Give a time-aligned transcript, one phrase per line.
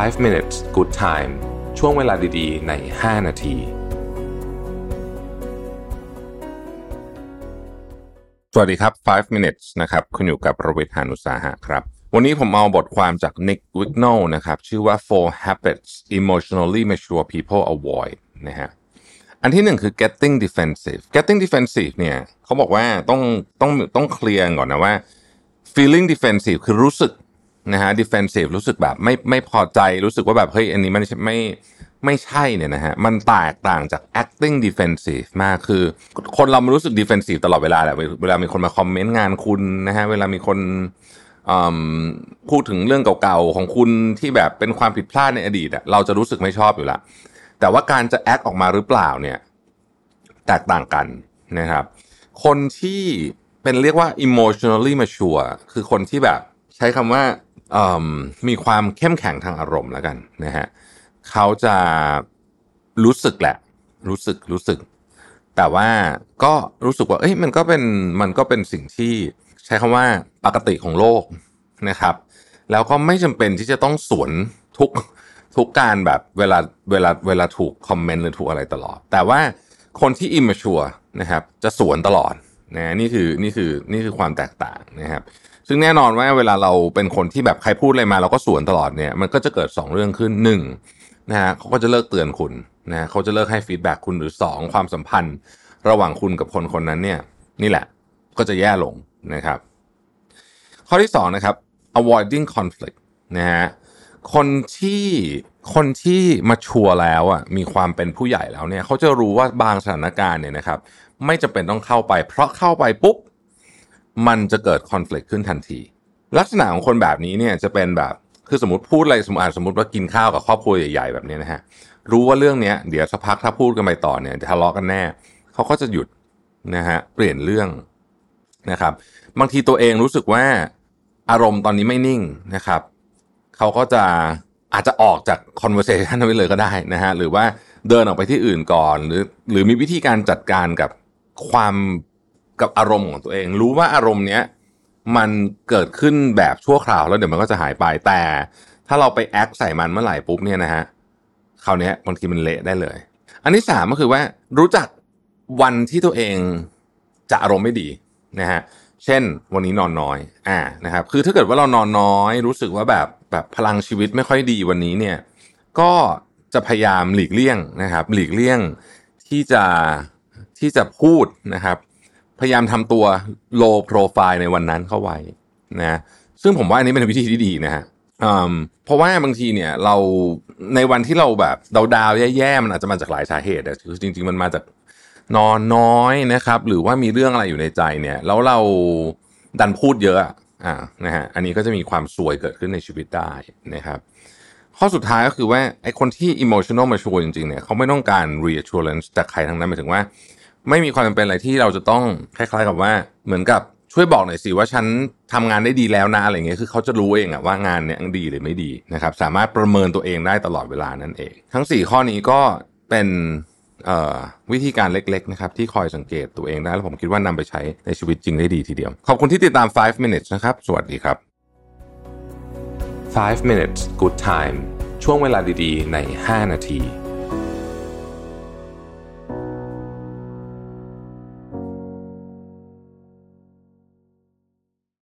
[0.00, 1.32] 5 minutes good time
[1.78, 3.56] ช่วงเวลาดีๆ ใน 5 นาที
[8.52, 11.82] สวัสดีครับ 5 minutes นะครับ คุณอยู่กับประวิทยานุสาหะครับ
[12.14, 18.16] วันนี้ผมเอาบทความจาก Nick Wignall นะครับ ชื่อว่า four habits emotionally mature people avoid
[18.48, 18.68] นะฮะ
[19.42, 23.20] อันที่หนึ่งคือ getting defensive getting defensive เนี่ยเขาบอกว่าต้อง
[23.60, 24.94] ต้องต้องเคลียร์ก่อนนะว่า
[25.74, 27.12] feeling defensive คือรู้สึก
[27.72, 31.38] นะฮะ defensive รู้สึกแบบไม่ไม่พอใจรู้สึกว่าแบบเฮ้ยอันนี้มันไม่
[32.04, 35.82] ไม่ใช่เนี่ยนะฮะ มันแตกต่างจาก acting defensive มากคือ
[36.36, 40.58] คนเรามันรู้สึก defensive ตลอดเวลาแหละเวลามีคนมาคอมเมนต์งานคุณนะฮะ เวลามีคน
[42.50, 46.98] พูดถึงเรื่องเก่าๆของคุณที่แบบเป็นความผิดพลาดในอดีตอะเราจะรู้สึกไม่ชอบอยู่ละ
[47.60, 49.38] แต่ว่าการจะ act ออกมาหรือเปล่าเนี่ย
[50.46, 51.06] แตกต่างกัน
[51.58, 51.84] นะครับ
[52.44, 53.02] คนที่
[53.62, 56.40] เป็นเรียกว่า emotionally mature คือคนที่แบบ
[56.76, 57.22] ใช้คำว่า
[58.48, 60.66] มีความเข้มแข็งทางอารมณ์แล้วกันนะฮะ
[61.30, 61.76] เขาจะ
[63.04, 63.56] รู้สึกแหละ
[64.08, 64.78] รู้สึกรู้สึก
[65.56, 65.88] แต่ว่า
[66.44, 67.82] ก็รู้สึกว่า เอ้ยมันก็เป็น
[68.20, 69.12] มันก็เป็นสิ่งที่
[69.64, 70.04] ใช้คำว่า
[70.44, 71.22] ปกติของโลก
[71.88, 72.14] นะครับ
[72.70, 74.30] แล้วก็ไม่จำเป็นที่จะต้องสวน
[74.78, 74.90] ทุก
[75.56, 76.58] ทุกการแบบเวลา
[76.90, 79.40] เวลาเวลาถูกคอมเมนต์หรือถูกอะไรตลอด แต่ว่า
[80.00, 80.80] คนที่อิมมชัว
[81.20, 82.34] นะครับ จะสวนตลอด
[82.76, 85.22] นะนี่คือนี่คือนี่คือความแตกต่างนะครับ
[85.72, 90.32] ซึ่งแน่นอนว่าเวลาเราเป็นคนที่แบบใครพูดอะไรมาเราก็สวนตลอดเนี่ยมันก็จะเกิด 2 เรื่องขึ้น
[90.82, 92.52] 1นะฮะเขาก็จะเลิกเตือนคุณ
[92.90, 95.36] นะเขาจะเลิกให้ feedback คุณหรือ 2 ความสัมพันธ์
[95.88, 97.18] ระหว่างคุณกับคนคนนั้นเนี่ย
[97.62, 97.84] นี่แหละ
[98.38, 98.94] ก็จะแย่ลง
[99.34, 99.58] นะครับ
[100.88, 101.54] ข้อที่2นะครับ
[102.00, 102.98] avoiding conflict
[103.36, 103.64] นะฮะ
[104.34, 104.46] คน
[104.78, 105.04] ที่
[105.74, 110.78] คนที่มาชัวร์แล้วอะมีความเป็นผู้ใหญ่แล้วเนี่ยเขาจะรู้ว่าบางสถานการณ์เนี่ยนะครับ
[111.26, 113.16] ไม่จำเป็นต้องเข้าไป เพราะเข้าไปปุ๊บ
[114.28, 115.80] มันจะเกิดคอน FLICT ขึ้นทันที
[116.38, 118.14] ลักษณะของคนแบบนี้เนี่ยจะเป็นแบบ
[118.48, 121.60] คือสมมติพูดอะไรสมมติสมมติว่ากินข้าวกับครอบครัวใหญ่ๆแบบนี้นะฮะ
[122.12, 125.02] รู้ว่าเรื่องนี้เดี๋ยวสักพักถ้าพูดกันไปต่อเนี่ยจะทะเลาะกันแน่
[125.54, 126.06] เขาก็จะหยุด
[126.76, 127.68] นะฮะเปลี่ยนเรื่อง
[128.70, 128.92] นะครับ
[129.38, 130.44] บางทีตัวเองรู้สึกว่า
[131.30, 132.20] อารมณ์ตอนนี้ไม่นิ่ง
[132.54, 132.80] นะครับ
[133.56, 134.04] เขาก็จะ
[134.74, 137.44] อาจจะออกจาก conversation นั้นไปเลยก็ได้นะฮะหรือว่า
[137.88, 140.90] เดินออกไปที่อื่นก่อน หรือหรือมีวิธีการจัดการกับ
[141.50, 141.74] ความ
[142.62, 144.42] กับอารมณ์ของตัวเอง รู้ว่าอารมณ์เนี้ย
[145.16, 145.30] มัน
[145.70, 148.22] เกิดขึ้นแบบชั่วคราวแล้วเดี๋ยวมันก็จะหายไปแต่
[148.88, 150.82] ถ้าเราไปแอคใส่มันเมื่อไหร่ปุ๊บเนี่ยนะฮะ
[151.64, 152.96] คราวนี้บางทีมันเละได้เลย
[153.44, 154.20] อันที่สามก็คือว่า
[154.58, 154.86] รู้จัก
[155.62, 156.36] วันที่ตัวเอง
[157.30, 157.88] จะอารมณ์ไม่ดี
[158.40, 158.60] นะฮะ
[159.04, 159.22] เช่น
[159.54, 160.18] วันนี้นอนน้อย
[160.48, 165.16] อ่านะครับคือถ้าเกิดว่าเรานอนน้อย รู้สึกว่าแบบแบบพลังชีวิตไม่ค่อยดีวันนี้เนี่ย
[165.80, 165.92] ก็
[166.54, 168.60] จะพยายามหลีกเลี่ยงนะครับ หลีกเลี่ยง
[169.28, 169.64] ที่จะ
[170.58, 171.76] ที่จะพูดนะครับ
[172.40, 173.04] พยายามทำตัว
[173.60, 175.18] low profile ในวันนั้นเข้าไว้
[175.80, 175.98] นะ
[176.42, 177.84] ซึ่งผมว่าอันนี้เป็นวิธีที่ดีนะฮะ
[178.84, 179.96] เพราะว่าบางทีเนี่ยเรา
[180.74, 184.62] ในวันที่เราแบบดาวดาวแย่ๆมันอาจจะมาจากหลายสาเหตุคือจริง ๆ มันมาจาก
[185.36, 188.58] นอนน้อยนะครับ หรือว่ามีเรื่องอะไรอยู่ในใจเนี่ย แล้วเรา
[189.60, 190.18] ดันพูดเยอะ
[190.64, 193.32] อ่านะฮะอันนี้ก็จะมีความซวยเกิดขึ้นในชีวิตได้
[193.74, 193.98] นะครับ
[194.78, 200.00] ข้อสุดท้ายก็คือว่าไอ้คนที่ emotional mature จริงๆเนี่ยเขาไม่ต้องการ reassurance จากใครทั้งนั้นหมายถึงว่า
[200.68, 202.02] ไม่มีความจำเป็นอะไรที่เราจะต้อง
[202.36, 202.92] คล้ายๆกับว่า
[203.26, 203.62] เหมือนกับ
[203.92, 204.84] ช่วยบอกหน่อยสิว่าฉัน
[205.32, 212.40] ทำงานได้ดีแล้วนะอะไรเงี้ยคือเขาจะรู้เองอะว่างานเนี้ยดีหรือไม่ดีนะครับสามารถประเมินตัวเองได้ตลอดเวลานั่นเอง ทั้ง 4 ข้อนี้ก็
[212.90, 213.08] เป็น
[214.52, 221.16] วิธีการเล็กๆนะครับที่คอยสังเกตตัวเองได้แล้วผมคิดว่านำไปใช้ในชีวิตจริงได้ดีทีเดียว ขอบคุณที่ติดตาม 5 minutes นะครับ สวัสดีครับ
[223.16, 224.56] 5 minutes good time
[225.04, 227.01] ช่วงเวลาดีๆ ใน 5 นาที